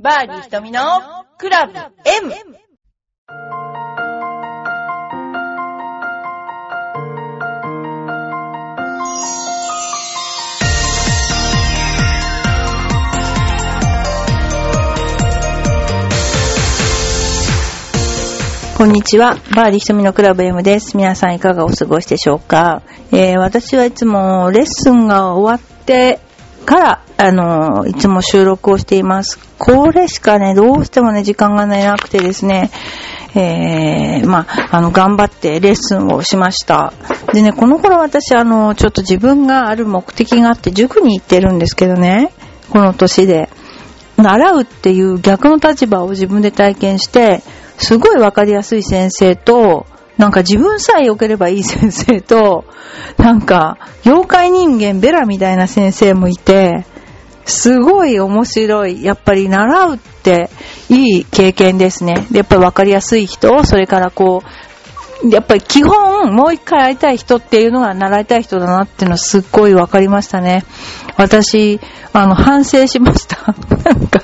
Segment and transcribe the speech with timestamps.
[0.00, 0.80] バーディー瞳の
[1.38, 2.32] クラブ M!
[18.76, 19.34] こんにちは。
[19.56, 20.96] バーディー瞳のクラブ M です。
[20.96, 26.20] 皆さんいかがお過ごしでしょうか、えー私はいつもレッスンが終わって
[26.64, 29.40] から、あのいつも収録をしています。
[29.58, 32.70] これしかね、どうしてもね、時間がねなくてですね、
[33.34, 36.92] えー、まあ、あの、頑張ってレッスンをしました。
[37.32, 42.32] でね、この頃私、あの、ちょっと自分がある目的があって塾に行ってるんですけどね、
[42.70, 43.48] この年で。
[44.16, 47.42] 習うっていう逆の立場を自分で体験して、
[47.78, 49.86] すごいわかりやすい先生と、
[50.18, 52.64] なんか自分さえ良ければいい先生と、
[53.16, 56.86] なんか、妖怪人間ベラみたいな先生もいて、
[57.48, 59.02] すごい面白い。
[59.02, 60.50] やっぱり習うって
[60.90, 62.26] いい経験ですね。
[62.30, 64.42] でやっぱりわかりやすい人、それからこ
[65.22, 70.64] う、やっぱり基本、もう一回会いたい人っていうのが習いたい人だなっていうのはすっごいわかりましたね。
[71.16, 71.80] 私、
[72.12, 73.38] あの、反省しました。
[73.84, 74.20] なんか、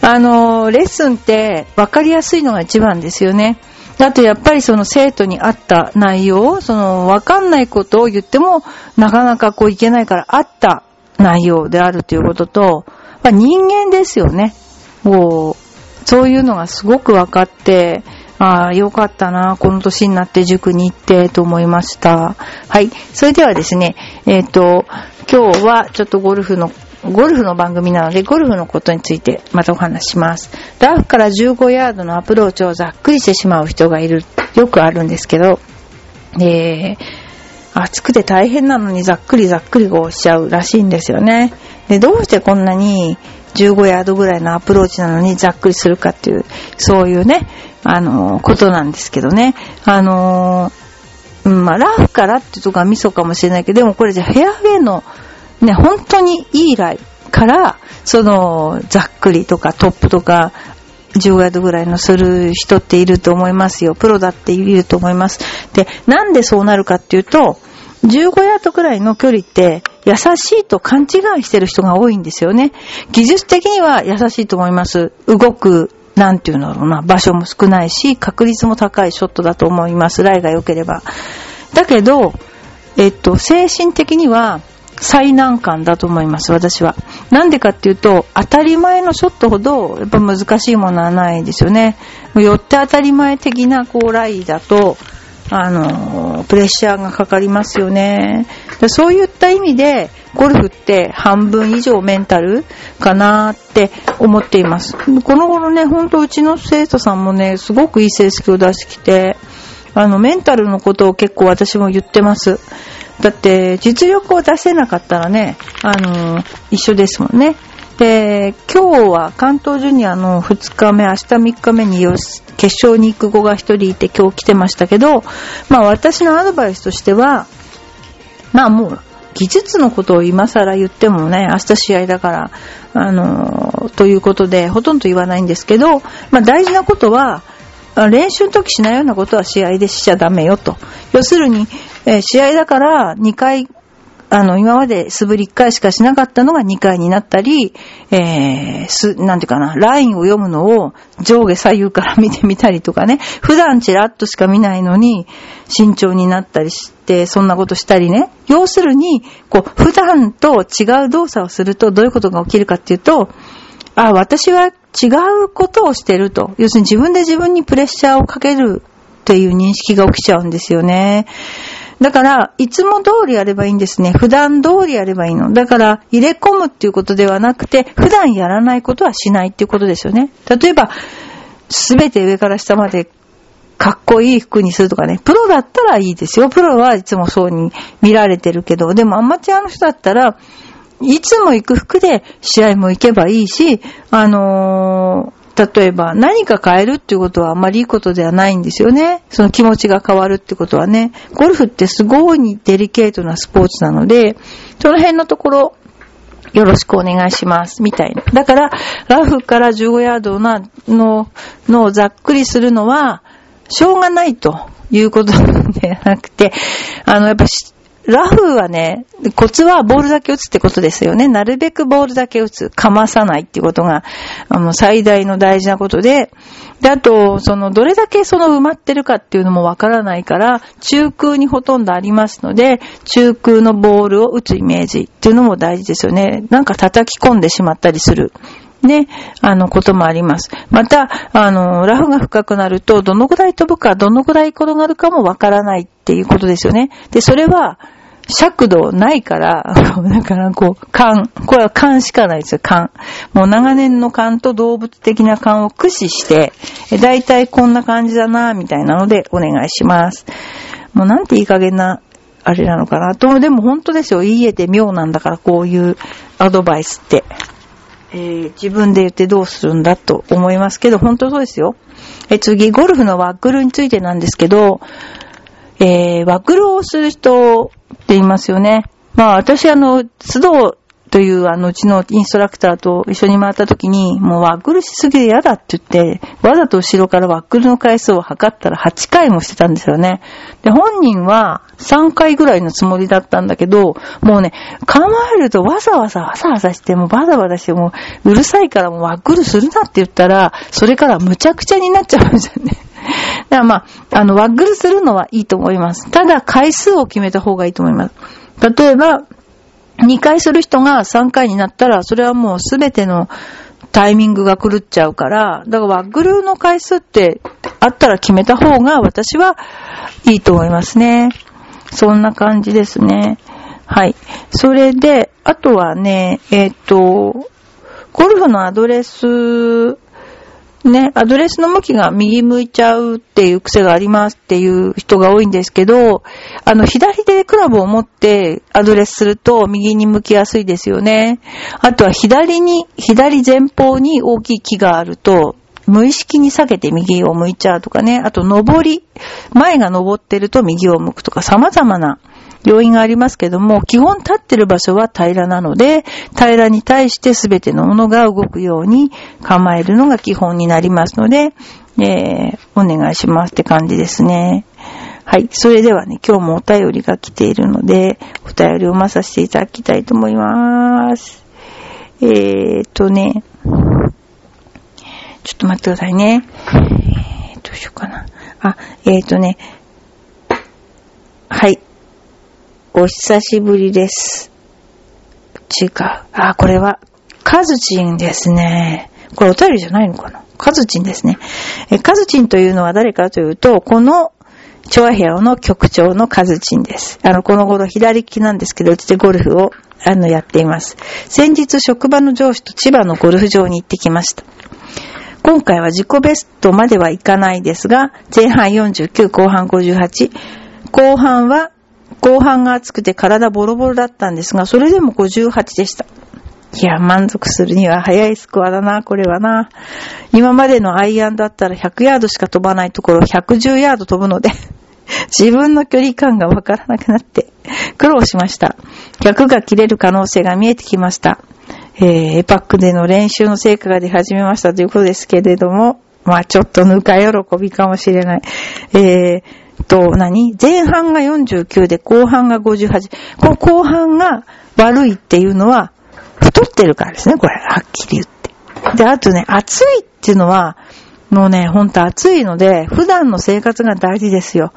[0.00, 3.58] あの、レッスンって分かりやすいのが一番ですよね。
[3.98, 8.64] だってやっぱりその生徒に合った内容、その分かんないことを言っても
[8.96, 10.82] なかなかこういけないから合った
[11.18, 12.84] 内容であるということと、
[13.22, 14.54] まあ、人間ですよね。
[15.02, 18.02] もう、そういうのがすごく分かって、
[18.38, 22.34] ああ、よかったな、この年になって塾に行ってと思いました。
[22.68, 22.90] はい。
[23.12, 23.94] それではですね、
[24.26, 24.84] えっ、と、
[25.30, 26.72] 今日はちょっとゴルフの
[27.04, 30.50] ゴルフの番組なので、ゴルフのことについてまたお話しします。
[30.78, 34.24] ラフから15ヤードのアプローチをざっくりしてしまう人がいる、
[34.54, 35.58] よくあるんですけど、
[36.40, 36.96] えー、
[37.74, 41.52] 暑くて大変なのにざっくりざっくりこうしちゃうらしいんですよね。
[41.88, 43.16] で、どうしてこんなに
[43.54, 46.44] 15ヤードぐらいのアプローチなのにざっくりするかっていう、
[46.76, 47.48] そういうね、
[47.84, 49.54] あのーことなんですけどね。
[49.84, 50.82] あのー
[51.44, 55.02] うん、まあ、ラフからってとこがミソかもしれないけど、でもこれじゃフェアウェイの
[55.60, 56.98] ね、本当にいいライ
[57.30, 60.52] から、その、ざっくりとかトップとか、
[61.14, 63.94] 10ヤードぐらいのする人っていると思いますよ。
[63.94, 65.40] プロだっていると思います。
[65.74, 67.58] で、なんでそうなるかっていうと、
[68.04, 72.72] 15ヤードぐらいの距離って優しいと勘違いしてる人が多いんですよね。
[73.12, 75.12] 技術的には優しいと思います。
[75.26, 80.22] 動く、なんていうのだろうな、場所も少ないし、確率も高いショットだと思います。
[80.22, 81.02] ライが良ければ。
[81.74, 82.34] だけど、
[82.96, 84.60] えっと、精神的には
[85.00, 86.96] 最難関だと思います、私は。
[87.32, 91.96] なんでかっていうと、当たり前のショットほど、やっぱ難しいものはないですよね。
[92.34, 94.98] よって当たり前的な、こう、ライだと、
[95.48, 98.46] あの、プレッシャーがかかりますよね。
[98.86, 102.66] そういった意味で、ゴルフって半分以上メンタル
[103.00, 104.94] かなって思っています。
[104.94, 109.38] この頃ね、ほんとうちの生徒さんもね、すごくいい成績を出してきて、
[109.94, 112.60] あの、メンタルのことを結構私も言ってます。
[113.22, 117.54] だって、実力を出せなかったらね、あの、一緒ですもんね。
[117.96, 122.04] で、今日は関東ジュニアの2日目、明日3日目に
[122.56, 125.22] 決勝に行く子が1人いて今日来てましたけど、
[125.68, 127.46] まあ私のアドバイスとしては、
[128.52, 129.00] まあもう、
[129.34, 132.50] 技術のことを今更言ってもね、明日試合だから、
[132.92, 136.00] あの、ということで、ほとんど言わないんですけど、
[136.32, 137.42] まあ大事なことは、
[138.10, 140.76] 練習の時しないようなことは試合でしちゃダメよと。
[141.12, 141.68] 要するに、
[142.06, 143.68] えー試合だから2回、
[144.34, 147.74] あの、今まで素振り1回しかしなかったのが2回になったり、
[148.10, 155.26] えー、す、なんていうかな、ラインを読むのを上下左右から見てみたりとかね、普段チラッとしか見ないのに
[155.68, 158.30] 慎重になったりして、そんなことしたりね。
[158.46, 163.28] 要するに、こう、普段と違う動作をするとどういうことが起きるかっていうと、
[163.94, 165.08] あ、私は違
[165.44, 166.52] うことをしてると。
[166.56, 171.26] 要するに自分で自分にプレッシャーをかけるっていう認識が起きちゃうんですよね。
[172.00, 174.12] だから、いつも通りやればいいんですね。
[174.12, 175.52] 普段通りやればいいの。
[175.52, 180.30] だから、入れ込むっていうことではなくて、普段やらないことはしないっていうことですよね。
[180.48, 180.90] 例えば、
[181.68, 183.08] すべて上から下まで
[183.78, 185.18] かっこいい服にするとかね。
[185.24, 186.48] プロだったらいいですよ。
[186.48, 190.36] プロはいつもそうに見られてるけど、でもアマチュアの人だったら、
[191.00, 193.80] いつも行く服で試合も行けばいいし、
[194.10, 199.22] あの例えば何か変えるっていうことはあまりいいことではないんですよね。
[199.28, 201.12] その気持ちが変わるってことはね。
[201.34, 204.36] ゴルフってすごいデリケートなスポーツなので、
[204.80, 205.76] その辺のところ、
[206.52, 207.82] よろしくお願いします。
[207.82, 208.22] みたいな。
[208.32, 208.70] だから、
[209.08, 211.28] ラフから15ヤードなの、
[211.68, 213.22] のをざっくりするのは、
[213.68, 215.38] しょうがないということで
[215.94, 216.52] はなくて、
[217.06, 217.46] あの、やっぱ、
[218.06, 219.06] ラフはね、
[219.36, 221.28] コツはボールだけ打つってことですよね。
[221.28, 222.70] なるべくボールだけ打つ。
[222.70, 224.02] かまさないってことが、
[224.48, 226.30] あの、最大の大事なことで、
[226.80, 236.44] で、あと、その、どれだけその埋まってるかっていうのもわからないから、中空にほとんどありますので、中空のボールを打つイメージっていうのも大事ですよね。
[236.50, 238.32] なんか叩き込んでしまったりする。
[238.82, 239.08] ね、
[239.40, 240.50] あの、こともあります。
[240.70, 246.90] また、あの、ラフが深くなると、どのぐらい飛ぶか、どのぐらい転がるかもわからないっていうことですよね。
[247.10, 247.78] で、それは、
[248.28, 251.28] 尺度ないから、 だからこう、勘。
[251.46, 252.90] これは勘しかないですよ、勘。
[253.32, 256.52] もう長年の勘と動物的な勘を駆使して、
[257.00, 260.24] だいたいこんな感じだな、みたいなのでお願いします。
[260.94, 262.00] もうなんていい加減な、
[262.44, 263.38] あれなのかなと。
[263.40, 264.20] でも本当ですよ。
[264.20, 265.96] 言い得て妙なんだから、こういう
[266.38, 267.24] アドバイスって。
[268.12, 271.76] えー、自分で言ってどうするんだと思いますけど、本当そうですよ。
[272.28, 274.80] え次、ゴルフのワックルについてなんですけど、
[275.78, 278.84] えー、ワックルをする人って言いますよね。
[279.14, 280.76] まあ私あの、須藤
[281.12, 290.22] というあのうちのインストラクターと一緒に回った時に、もうワックルしすぎで嫌だって言って、わざと後ろからワックルの回数を測ったら8回もしてたんですよね。
[290.62, 294.54] で、本人は3回ぐらいのつもりだったんだけど、もうね、
[294.86, 297.92] 構えるとわざわざわざわざして、もうバタバタして、も
[298.24, 302.72] ううるさいからもうワックルするなって言ったら、それからむちゃくちゃになっちゃうんですよね。
[303.50, 306.10] だからまあ、あの、ワッグルするのはいいと思います。
[306.10, 308.14] ただ、回数を決めた方がいいと思います。
[308.62, 309.24] 例えば、
[310.02, 313.28] 2回する人が3回になったら、それはもうすべての
[313.92, 317.40] タイミングが狂っちゃうから、だからワッグルーの回数って
[317.80, 319.56] あったら決めた方が私は
[320.24, 321.30] いいと思いますね。
[321.92, 323.38] そんな感じですね。
[323.86, 324.14] はい。
[324.50, 327.50] それで、あとはね、えっ、ー、と、
[328.12, 329.98] ゴルフのアドレス
[330.84, 336.24] ね、アドレスの向きが右向いちゃうっていう癖がありますっていう人が多いんですけど、
[336.64, 341.38] あの、左手でクラブを持ってアドレスすると右に向きやすいですよね。
[341.80, 345.54] あとは左に、左前方に大きい木があると、
[345.86, 348.20] 無意識に下げて右を向いちゃうとかね。
[348.24, 349.04] あと、上り。
[349.52, 352.18] 前が上ってると右を向くとか様々な
[352.64, 356.04] 要因がありますけども、基本立ってる場所は平らなので、
[356.34, 359.10] 平らに対して全てのものが動くように
[359.42, 361.52] 構えるのが基本になりますので、
[361.98, 364.64] えー、お願いしますって感じですね。
[365.24, 365.48] はい。
[365.50, 371.44] それではね、今日もお便りが来ているので、お便りを読まさせていただきたいと思います。
[372.20, 373.42] えーとね、
[375.44, 376.44] ちょっと待ってくださいね。
[376.66, 378.26] えー、どうしようかな。
[378.60, 379.58] あ、えーとね、
[381.48, 381.78] はい。
[382.94, 384.50] お久しぶりです。
[385.80, 385.90] 違う。
[386.32, 386.98] あ、これは、
[387.42, 389.10] カズチンですね。
[389.34, 390.44] これお便りじゃないのかな？
[390.58, 391.38] カズチンですね。
[391.90, 394.32] え、カズチンというのは誰かというと、この、
[394.90, 397.18] チョアヘオの局長のカズチンです。
[397.22, 399.70] あの、この頃左利きなんですけど、うちでゴルフを、
[400.04, 400.98] あの、やっています。
[401.28, 404.44] 先日、職場の上司と千葉のゴルフ場に行ってきました。
[405.42, 410.30] 今回は自己ベストまではいかないですが、前半49、後半58、
[410.90, 411.70] 後半は
[412.22, 416.06] 後半が暑くて体ボロボロだったんですが、それでも58でした。
[416.74, 419.68] いや、満足するには早いスコアだな、これはな。
[420.32, 424.50] 今までのアイアンだったら100ヤードしか飛ばないところ110ヤード飛ぶので
[425.36, 427.48] 自分の距離感がわからなくなって
[427.98, 428.76] 苦労しました。
[429.20, 431.40] 逆が切れる可能性が見えてきました。
[431.96, 438.42] えー、エパックでの練習の成果が出始めましたということですけれども、まあちょっとぬか喜びかもしれない。
[438.94, 439.42] えー、
[439.82, 440.54] と、何？
[440.60, 443.10] 前半が49で後半が58。
[443.38, 444.44] この後半が
[444.76, 445.92] 悪いっていうのは、
[446.40, 447.54] 太ってるからですね、これ。
[447.54, 448.96] はっきり言って。
[448.96, 450.76] で、あとね、暑いっていうのは、
[451.30, 454.72] もうね、ほんと暑いので、普段の生活が大事ですよ。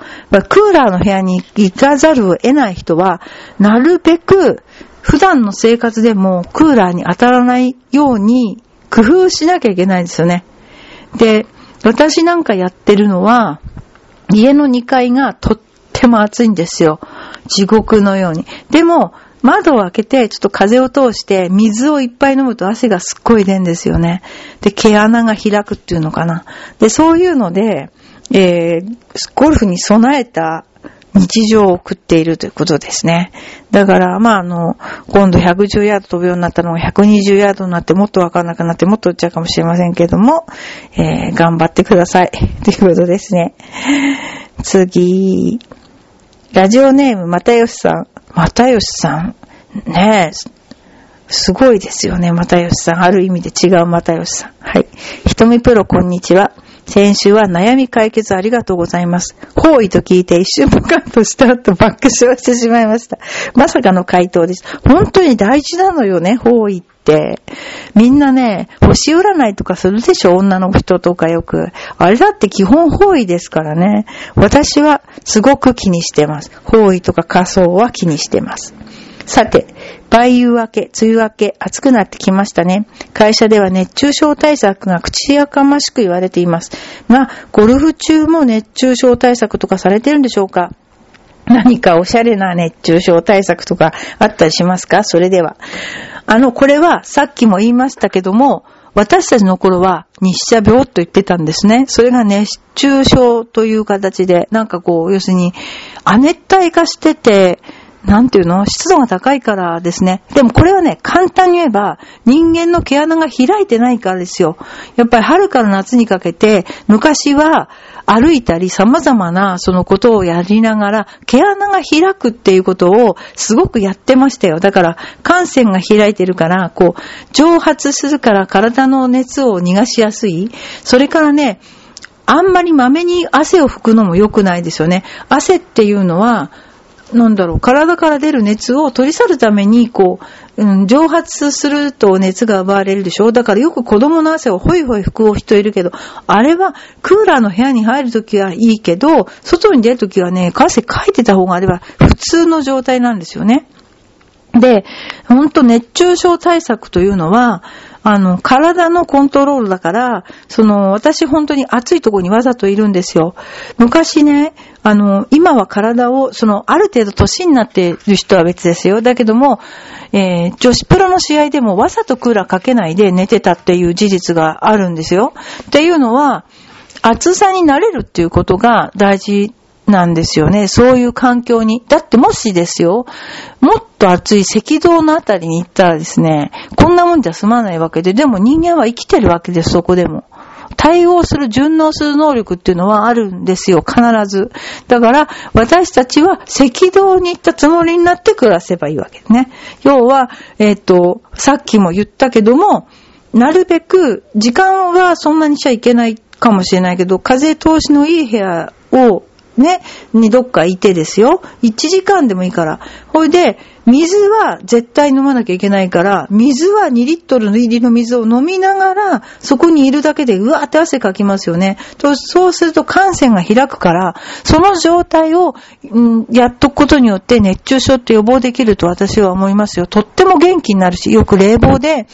[0.47, 3.21] クーラーの部屋に行かざるを得ない人は、
[3.59, 4.63] なるべく、
[5.01, 10.45] 普段の生活でもクーラーに当たらないように工夫しなきゃいけないんですよね。
[11.17, 11.45] で、
[11.83, 13.59] 私なんかやってるのは、
[14.33, 15.59] 家の2階がとっ
[15.93, 16.99] ても暑いんですよ。
[17.47, 18.45] 地獄のように。
[18.69, 24.23] でも、窓を開けて、ちょっと風を通して、水をいっぱい飲むと汗がすっごい出るんですよね。
[24.61, 26.45] で、毛穴が開くっていうのかな。
[26.79, 27.91] で、そういうので、
[28.31, 28.97] えー、
[29.35, 30.65] ゴルフに備えた
[31.15, 33.31] 日常を送っているということですね。
[33.71, 34.75] だから、まあ、あの、
[35.07, 40.45] 今度110ヤード飛ぶようになったのが120ヤードになってもっとわかんなくなってもっと打っちゃうかもしれませんけども、
[40.93, 42.31] えー、頑張ってください。
[42.63, 43.53] ということですね。
[44.61, 45.59] 次、
[46.53, 48.07] ラジオネーム、またよしさん。
[48.33, 49.35] またよしさん？
[49.87, 50.51] ねえ、
[51.27, 53.03] すごいですよね、またよしさん。
[53.03, 54.51] ある意味で違うまたよしさん。
[54.59, 54.87] はい。
[55.25, 56.51] ひとみプロ、こんにちは。
[56.85, 59.35] 先週は悩み解決ありがとうございます。
[59.55, 63.17] 方位と聞いて一瞬ポカッとした後爆笑してしまいました。
[63.55, 64.63] まさかの回答です。
[64.87, 67.41] 本当に大事なのよね、方位って。
[67.95, 71.67] みんなね、星占いとかするでしょ女の人とかよく。
[71.97, 74.05] あれだって基本方位ですからね。
[74.35, 76.51] 私はすごく気にしてます。
[76.63, 78.73] 方位とか仮想は気にしてます。
[79.25, 79.67] さて、
[80.11, 82.87] 梅雨明け、梅雨明け、暑くなってきましたね。
[83.13, 86.71] 会社では熱中症対策が口やかましく言われています。
[87.09, 90.71] が、ゴルフ中も熱中症対策とかされてるんでしょうか？
[91.45, 95.03] 何かおしゃれな熱中症対策とかあったりしますか？
[95.03, 95.57] それでは。
[96.25, 98.63] あの、これはさっきも言いましたけども、
[98.93, 101.83] 私たちの頃は日射病と言ってたんですね。
[101.87, 105.53] それが熱中症という形で、なんかこう、要するに、
[106.05, 107.59] 亜熱帯化してて、
[108.07, 108.65] なんていうの？
[108.65, 110.21] 湿度が高いからですね。
[110.33, 114.57] でもこれはね、簡単に言えば、人間の毛穴が開いてないからですよ。
[114.95, 117.69] やっぱり春から夏にかけて、昔は
[118.05, 124.59] 歩いたり様々なそのことをやりながら、毛穴が開くっていうことをすごくやってましたよ。
[124.59, 127.01] だから、感染が開いてるから、こう、
[127.33, 130.51] 蒸発するから体の熱を逃がしやすい。
[130.83, 131.59] それからね、
[132.27, 135.03] あんまりまめに汗を拭くのも良くないですよね。
[135.29, 136.51] 汗っていうのは、
[137.13, 140.19] なんだろう、体から出る熱を取り去るために、こ
[140.57, 143.27] う、うん、蒸発すると熱が奪われるでしょ？
[143.27, 145.91] うだからよく子供の汗をホイホイ拭く人いるけど、
[146.27, 153.67] あれはクーラーの部屋に入るときはいいけど、外に出るときはね、汗かいてた方があれば普通の状態なんですよね。
[154.53, 154.85] で、
[155.27, 157.61] ほんと熱中症対策というのは、
[158.07, 163.33] あの、体のコントロールだから、その、私本当に暑いとこにわざといるんですよ。
[163.79, 169.01] 昔ね、あの、今は体を、その、ある程度年になっている人は別ですよ。
[169.01, 169.59] だけども、
[170.13, 175.33] えー、女子プロの試合でもわざとクーラーかけないで寝てたっていう事実があるんですよ。
[175.63, 176.45] っていうのは、
[177.01, 179.51] 暑さになれるっていうことが大事
[179.87, 180.67] なんですよね。
[180.67, 181.83] そういう環境に。
[181.87, 183.05] だってもしですよ、
[183.61, 190.23] もっと暑い赤道のあたりに行ったらですね、こんなもんじゃ済まないわけで、でも人間は生きてるわけです、そこでも。
[190.77, 194.51] 対応する、順応する能力っていうのはあるんですよ、必ず。
[194.87, 199.51] だから、私たちは赤道に行ったつもりになって暮らせばいいわけですね。
[199.83, 202.87] 要は、えっ、ー、と、さっきも言ったけども、
[203.33, 209.23] なるべく、時間はそんなにしちゃいけないかもしれないけど、風通しのいい部屋を
[209.57, 209.81] ね、
[210.13, 211.41] にどっかいてですよ。
[211.63, 212.79] 1時間でもいいから。
[213.07, 221.77] ほいで、水は絶対飲まなきゃいけないから、水は2リットルの入りの水を飲みながら、そこにいるだけでうわーって汗かきますよね。
[221.97, 225.55] とそうすると感染が開くから、その状態を、
[225.89, 229.85] うん、やっとくことによって熱中症って予防できると私は思いますよ。
[229.85, 232.07] とっても元気になるし、よく冷房で、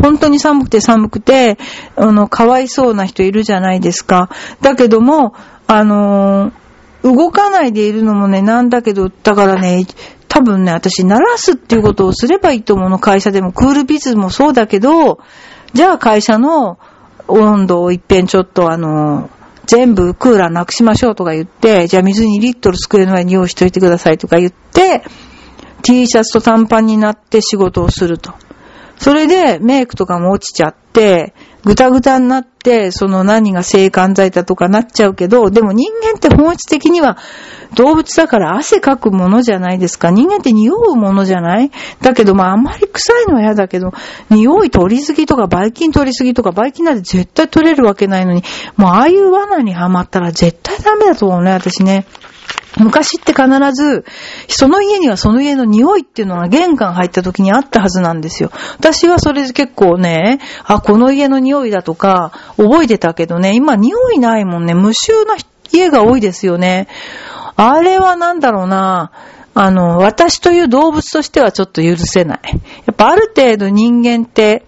[0.00, 1.58] 本当に寒くて寒くて、
[1.94, 4.30] あの、かわいそうな人いるじゃないですか。
[4.62, 5.34] だけども、
[5.66, 6.61] あのー
[7.02, 9.86] 動かないでいるのもね、なんだけど、だからね、
[10.28, 12.98] 多分ね、私、鳴らすっていうことをすればいいと思うの。
[12.98, 15.18] 会社でも、クールビズもそうだけど、
[15.74, 16.78] じゃあ会社の
[17.28, 19.30] 温度を一遍ちょっとあの、
[19.66, 25.02] 全部クーラーなくしましょうとか言って、じゃあ水2リットル机の上に用意しといてくださいとか言って、
[25.82, 28.32] T シャツと短パンになって仕事をすると。
[28.98, 37.18] それでメイクとかも落ちちゃって、ぐたぐたになって、その何が性感剤だとかなっちゃうけど、でも人間って本質的には
[37.74, 40.10] 動物だから汗かくものじゃないですか。
[40.10, 41.70] 人間って匂うものじゃない？
[42.00, 43.92] だけど、まああんまり臭いのは嫌だけど、
[44.30, 48.42] 匂い取りすぎとか、ばい菌取りすぎとか、ばい菌なんて絶対取れるわけないのに、
[48.76, 52.06] もうああいう罠にはまったら絶対ダメだと思うね、私ね。
[52.78, 54.04] 昔って必ず、
[54.48, 58.50] その家にはその家の匂いっていうのが玄関入った時にあったはずなんですよ。
[58.78, 65.36] 私はそれで結構ね、あ、この家の匂いだとか、覚えてたけどね、今匂いないもんね、無臭な
[65.70, 66.88] 家が多いですよね。
[67.56, 69.12] あれはなんだろうな、
[69.54, 72.40] あの、私という動物としてはちょっと許せない。
[72.86, 74.64] やっぱある程度人間って、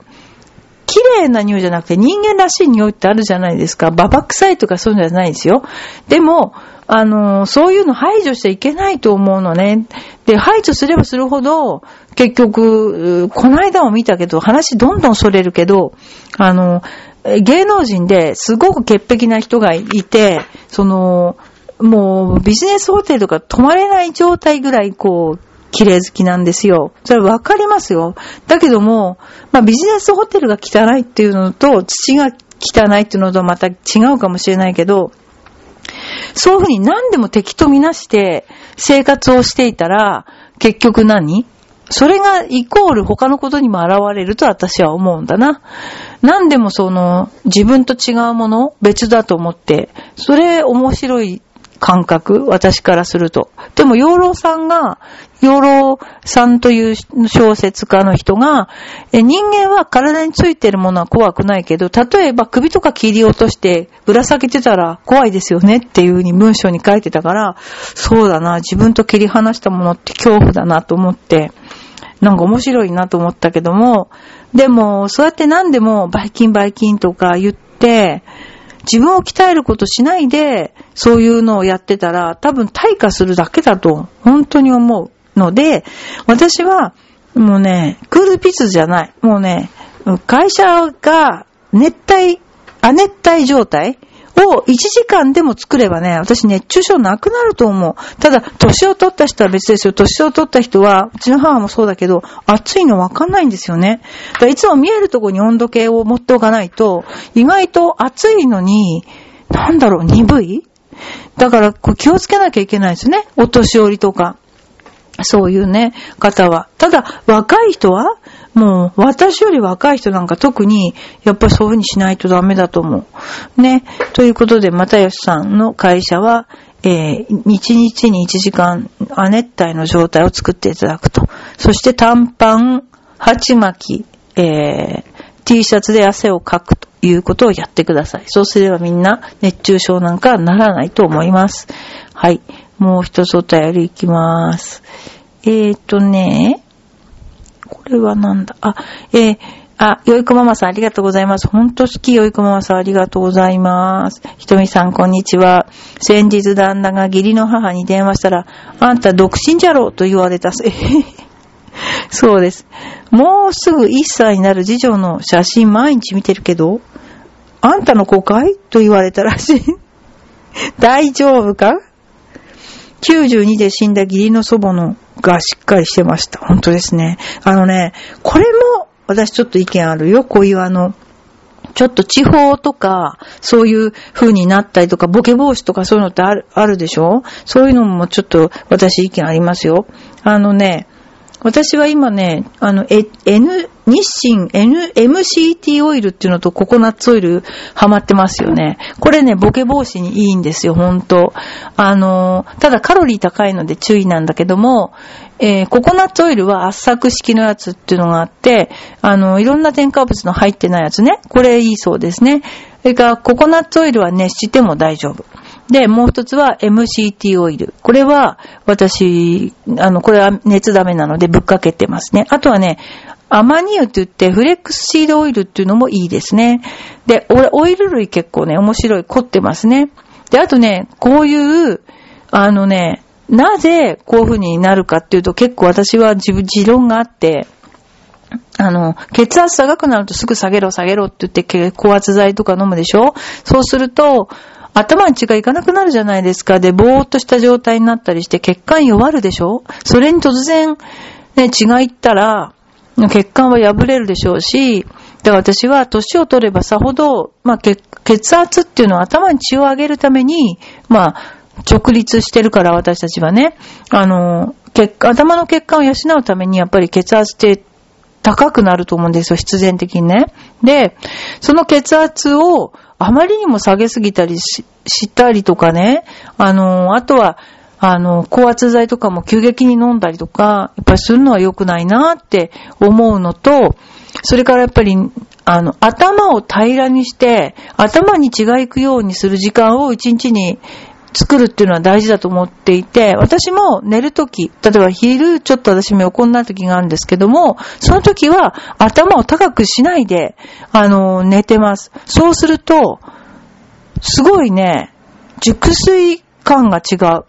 [0.86, 3.90] 綺麗な匂いじゃなくて人間らしい匂いってあるじゃないですか。
[3.90, 5.64] ババ臭いとかそういうのじゃないですよ。
[6.08, 6.54] でも、
[6.86, 9.86] あの、そういうの排除しちゃいけないと思うのね。
[10.26, 11.82] で、排除すればするほど、
[12.14, 15.94] 結局、この間も見たけど、話どんどんそれるけど、
[16.38, 16.82] あの、
[17.24, 21.36] 芸能人ですごく潔癖な人がいて、その、
[21.80, 26.92] もうビジネスホテルとか泊まれない状態ぐらいこう、綺麗好きなんですよ。
[27.04, 28.14] それわかりますよ。
[28.46, 29.18] だけども、
[29.50, 33.74] まあビジネスホテルが汚いっていうのと、土が汚いっていうのとまた違
[34.14, 35.10] うかもしれないけど、
[36.34, 40.26] そういうふうに何でも敵とみなして生活をしていたら、
[40.58, 41.46] 結局何？
[41.90, 45.60] それがイコール他のことにも現れると私は思うんだな。
[46.22, 51.42] 何でもその、自分と違うもの、別だと思って、それ面白い
[51.84, 53.50] 感覚私からすると。
[53.74, 54.98] でも、養老さんが、
[55.42, 56.94] 養老さんという
[57.28, 58.70] 小説家の人が、
[59.12, 67.56] 人間は体についてるものは怖くないけど、例えば首とか切り落としてぶら下げてたら怖いですよねっていう風に文章に書いてたから、
[67.94, 71.52] そうだな、自分と切り離したものって恐怖だなと思って、
[72.22, 74.08] なんか面白いなと思ったけども、
[74.54, 78.22] でも、そうやって何でもバイキンバイキンとか言って、
[78.90, 85.84] 自分を鍛えることしないで、そういうのをやってたら、多分退化するだけだと、本当に思うので、
[86.26, 86.94] 私は、
[87.34, 89.12] もうね、クールピスじゃない。
[89.20, 89.70] もうね、
[90.26, 92.40] 会社が熱帯、
[92.80, 93.98] 亜熱帯状態
[94.56, 97.94] を1時間でも作ればね、私熱中症なくなると思う。
[98.20, 99.92] ただ、年を取った人は別ですよ。
[99.92, 104.00] 年を取った人は、うちの母もそうだけど、暑いのわかんないんですよね。
[104.40, 109.04] だいつも見えるとこに温度計を持っておかないと、意外と暑いのに、
[109.50, 110.62] なんだろう、鈍い？
[111.36, 113.26] だから、気をつけなきゃいけないですね。
[113.36, 114.36] お年寄りとか。
[115.22, 116.68] そういうね、方は。
[116.78, 118.16] ただ、若い人は
[118.54, 120.94] もう、私より若い人なんか特に、
[121.24, 123.06] やっぱりそういう風にしないとダメだと思
[123.58, 123.60] う。
[123.60, 123.84] ね。
[124.12, 126.48] ということで、又吉さんの会社は、
[126.82, 131.28] えー、日に1時間、亜熱帯の状態を作っていただくと。
[131.56, 132.84] そして短パン、
[133.18, 134.04] 鉢巻き、
[134.36, 135.04] えー、
[135.44, 138.24] T シャツで汗をかくということをやってください。
[138.26, 141.68] そうすればみんな熱中症なんかならないと思います。
[142.12, 142.40] はい。
[142.78, 144.82] もう一つお便りいきます。
[145.44, 146.64] えーとね、
[147.68, 148.74] これはなんだ、あ、
[149.12, 149.38] えー、
[149.76, 151.48] あ、よいこママさんありがとうございます。
[151.48, 154.22] ほんと好き、よいこママさんありがとうございます。
[154.38, 155.66] ひとみさんこんにちは。
[156.00, 158.46] 先日旦那が義理の母に電話したら、
[158.80, 160.50] あんた独身じゃろうと言われた。
[160.64, 160.72] え
[162.08, 162.66] そうです。
[163.10, 166.80] もうすぐ1歳になる次女の写真毎日見てるけど、
[167.60, 168.54] あんたの子かい？
[168.70, 169.62] と言われたらしい。
[170.78, 171.80] 大丈夫か？
[173.06, 176.40] 92で死んだ義理の祖母のがしっかりしてました。
[176.40, 177.18] 本当ですね。
[177.42, 177.92] あのね、
[178.22, 180.24] これも私ちょっと意見あるよ。
[180.24, 180.94] こういうあの、
[181.74, 187.22] ちょっと地方とか、そういう風になったりとか、ボケ防止とかそういうのってある、あるでしょ？
[187.44, 189.86] そういうのもちょっと私意見ありますよ。
[190.22, 190.86] あのね、
[191.40, 197.42] 私は今ね、あの、え N、日清 N、MCT オイルっていうのとココナッツオイル
[197.74, 198.78] ハマってますよね。
[199.00, 201.34] これね、ボケ防止にいいんですよ、ほんと。
[201.76, 204.92] あの、ただカロリー高いので注意なんだけども、
[205.38, 208.70] えー、ココナッツオイルは圧搾式のやつっていうのがあって、
[209.02, 211.20] あの、いろんな添加物の入ってないやつね。
[211.28, 212.42] これいいそうですね。
[212.82, 215.24] それから、ココナッツオイルは熱しても大丈夫。
[215.70, 217.74] で、もう一つは MCT オイル。
[217.82, 222.26] これは、私、あの、これは熱ダメなのでぶっかけてますね。
[222.28, 222.78] あとはね、
[223.28, 226.60] アマニ油って言って、フレックスシードオイルっていうのもいいですね。
[227.06, 229.90] で、オイル類結構ね、面白い、凝ってますね。
[230.30, 231.80] で、あとね、こういう、
[232.30, 237.46] あのね、なぜこういう風になるかっていうと結構私は自分、持論があって、
[238.58, 243.14] あの、血圧高くなるとすぐ下げろ下げろって言って高圧剤とか飲むでしょ？
[243.44, 244.28] そうすると、
[244.74, 246.58] 頭に血がいかなくなるじゃないですか。
[246.60, 249.64] で、ぼーっとした状態になったりして血管弱るでしょ？
[249.84, 250.76] それに突然、
[251.36, 252.52] ね、血がいったら、
[252.96, 261.16] 血管は破れるでしょうし、だから私は年を取ればさほど、まあ、血圧っていうのは頭に血を上げるために、まあ、
[261.70, 263.56] 直立してるから私たちはね、
[263.90, 267.62] あの、血頭の血管を養うためにやっぱり血圧って
[268.22, 270.26] 高くなると思うんですよ、必然的にね。
[270.62, 270.96] で、
[271.40, 276.04] その血圧をあまりにも下げすぎたりししたりとかね、
[276.36, 277.38] あの、あとは、
[277.78, 283.76] あの、高圧剤とかも急激に飲んだりとか、やっぱりするのは良くないなって思うのと、
[284.22, 284.96] それからやっぱり、
[285.44, 290.58] あの、頭を平らにして、頭に血が行くようにする時間を一日に
[291.14, 300.36] 作るっていうのは大事だと思っていて、私も寝るとき、例えば昼ちょっと私も横になるときがあるんですけども、そのときは頭を高くしないで、
[300.72, 301.92] あの、寝てます。
[302.06, 302.98] そうすると、
[304.00, 304.92] すごいね、
[305.40, 307.24] 熟睡感が違う。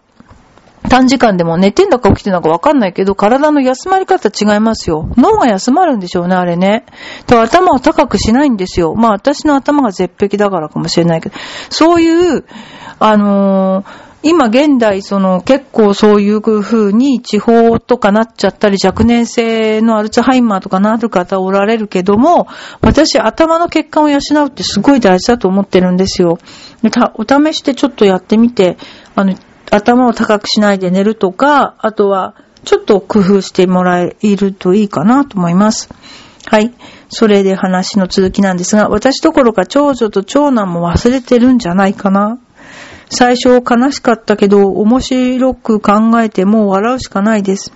[0.90, 5.10] 短時間でも寝てんだか起きてんだかわかんないけど、体の休まり方違いますよ。
[5.18, 6.86] 脳が休まるんでしょうね、あれね。
[7.28, 8.96] と頭を高くしないんですよ。
[8.96, 11.36] まあ私の頭が絶壁だからかもしれないけど、
[11.70, 12.46] そういう、
[13.00, 22.48] あのー今現代その結構そういう風に地方とかなっちゃったり若年性のアルツハイマーとかなる方おられるけども、
[22.82, 26.40] 私頭の血管を養うってすごい大事だと思ってるんですよ。
[27.14, 28.78] お試しでちょっとやってみて、
[29.14, 29.36] あの、
[29.72, 35.90] 頭を高くしないで寝るとか、あとはちょっと工夫してもらえるといいかなと思います。
[36.46, 36.74] はい。
[37.10, 42.40] それで話の続きなんですが、私どころか長女と長男も忘れてるんじゃないかな。
[43.10, 47.72] 最初悲しかったけど、面白く考えてもう笑うしかないです。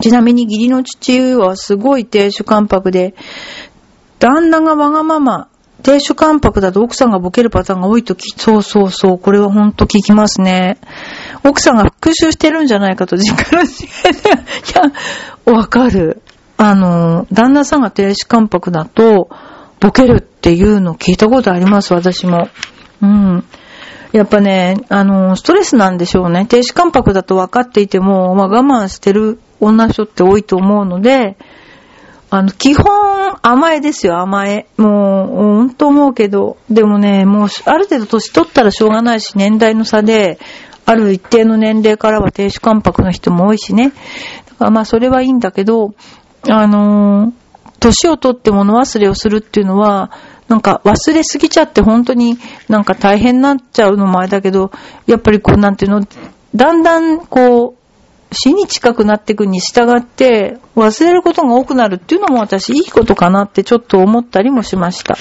[0.00, 3.14] ちなみに義理の父はすごい亭主関白で、
[4.18, 5.48] 旦那がわがまま、
[5.82, 10.78] 亭主関白だと奥さんがボケるパターンが多いとき、そうそうそう、これはほんと聞きますね。
[11.44, 14.14] 奥さんが復讐してるんじゃないかと実感して、い
[15.46, 16.22] や、わかる。
[16.56, 19.28] あの、旦那さんが亭主関白だと、
[19.80, 22.48] ボケるっていうの聞いたことあります、私も。
[23.02, 23.44] うん。
[24.12, 26.46] やっぱね、あの、ストレスなんでしょうね。
[26.46, 31.36] 亭主関白だと分かっていても、まあ我慢してる女の人って多いと思うので、
[32.34, 34.66] あの、基本甘えですよ、甘え。
[34.78, 40.38] もう、ほんと思うけど、でもね、もう、ある程度年取ったらしょうがないし、年代の差で、
[40.86, 43.92] ある一定の年齢からは亭主関白の人も多いしね。
[44.48, 45.94] だからまあ、それはいいんだけど、
[46.48, 47.32] あのー、
[47.80, 50.10] 年を取って物忘れをするっていうのは、
[50.48, 54.70] なんか忘れすぎちゃって本当になんか大変になっちゃうのもあれだけど、
[55.06, 56.00] やっぱりこうなんていうの、
[56.54, 57.81] だんだんこう、
[58.32, 65.16] 死に近くなっていくに従って忘れることが多くなるっていうのも私いいことかなってちょっと思ったりもしました。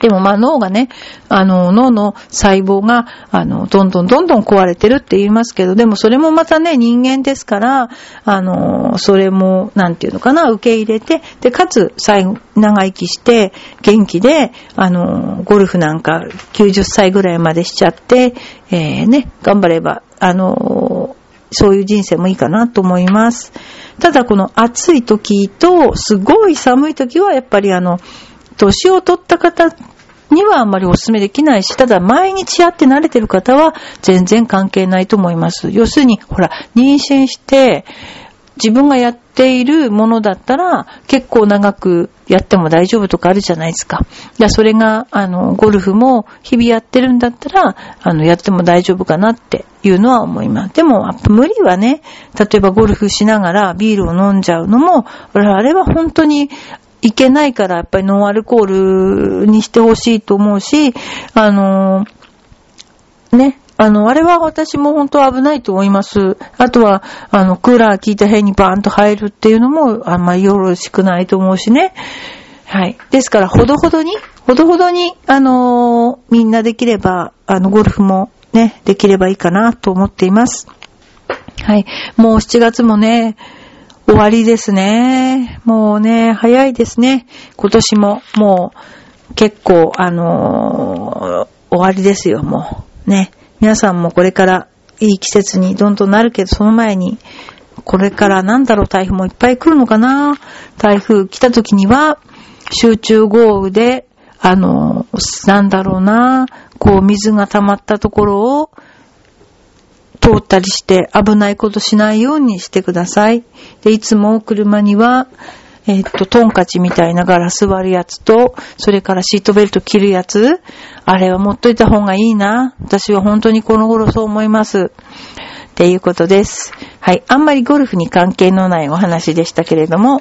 [0.00, 0.88] でもまあ脳がね、
[1.28, 7.88] あの脳の細胞があのどんどんどんどん壊れてるって言いますけど、でもそれもまたね人間ですから、
[8.24, 18.34] あのそれもなんていうのかな、受け入れて、で、かつ最長生きして元気で、あのゴルフなんか90歳ぐらいまでしちゃって、
[18.70, 21.16] えー、ね、頑張れば、あの
[21.50, 23.52] そういう人生もいいかなと思います。
[24.00, 27.98] ただこの暑い時とすごい寒い時はやっぱりあの、
[28.56, 29.74] 年を取った方
[30.30, 35.70] にはあんまりお勧めできないし、ただ毎日やって慣れてる方は全然関係ないと思います。
[35.70, 37.84] 要するに、ほら、妊娠して、
[38.62, 44.00] 自分がやっているものだったら、結構長くやっても大丈夫とかあるじゃないですか。
[44.38, 50.74] いや、それが、あの、ゴルフも日々やってるんだったら、あの、やっても大丈夫かなっていうのは思います。
[50.74, 52.02] でも、無理はね、
[52.38, 56.50] 例えばゴルフしながらビールを飲んじゃうのも、あれは本当に
[57.00, 60.94] いけないから、やっぱりノンアルコールにしてほしいと思うし、
[61.34, 62.04] あの、
[63.32, 66.36] ね、あの、あれは私も本当危ないと思います。
[66.58, 71.94] あとは、あの、クーラー効いた部屋にバーンと入るっていうのもあんまりよろしくないと思うしね。
[72.66, 72.98] はい。
[73.10, 80.66] ですから、ほどほどに、ほどほどに、あのー、みんなできれば、あの、ゴルフもね、できればいいかなと思っています。
[81.62, 81.86] はい。
[82.16, 83.36] もう7月もね、
[84.06, 85.60] 終わりですね。
[85.64, 87.26] もうね、早いですね。
[87.56, 88.72] 今年も、も
[89.30, 93.10] う、結構、あのー、終わりですよ、もう。
[93.10, 93.30] ね。
[93.60, 94.68] 皆さんもこれから
[95.00, 97.18] いい季節にどんどんなるけど、その前に、
[97.84, 100.34] これからなんだろう、台風もいっぱい来るのかな？
[100.76, 102.18] 台風来た時には、
[102.70, 104.06] 集中豪雨で、
[104.40, 105.06] あの、
[105.46, 106.46] なんだろうな、
[106.78, 108.70] こう水が溜まったところを
[110.20, 113.42] 通ったりして危ないことしないようにしてください。
[113.82, 115.26] で、いつも車には、
[115.88, 120.60] えっと、トンカチみたいなガラス割るやつと、それからシートベルト切るやつ、
[121.06, 122.74] あれは持っといた方がいいな。
[122.82, 124.92] 私は本当にこの頃そう思います。
[124.92, 126.72] っていうことです。
[127.00, 127.22] はい。
[127.26, 130.20] あんまりゴルフに関係のないお話でしたけれども、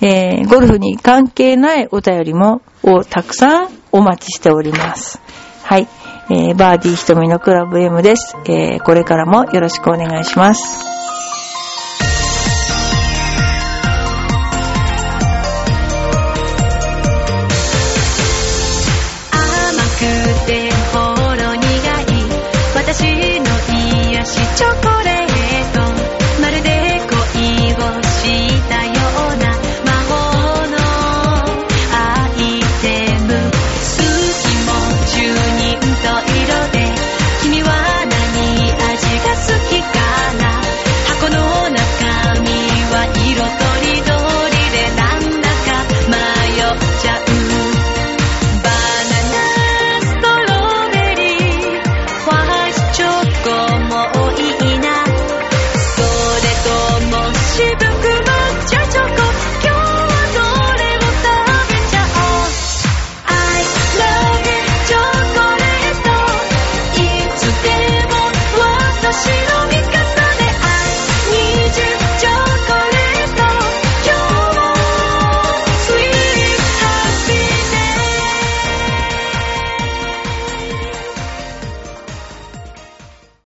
[0.00, 5.20] えー、ゴルフに関係ないお便りも、をたくさんお待ちしております。
[5.64, 5.88] はい。
[6.30, 8.36] えー、バーディー瞳のクラブ M です。
[8.44, 10.97] えー、これからもよろしくお願いします。
[24.58, 24.97] 私の癒しチョコ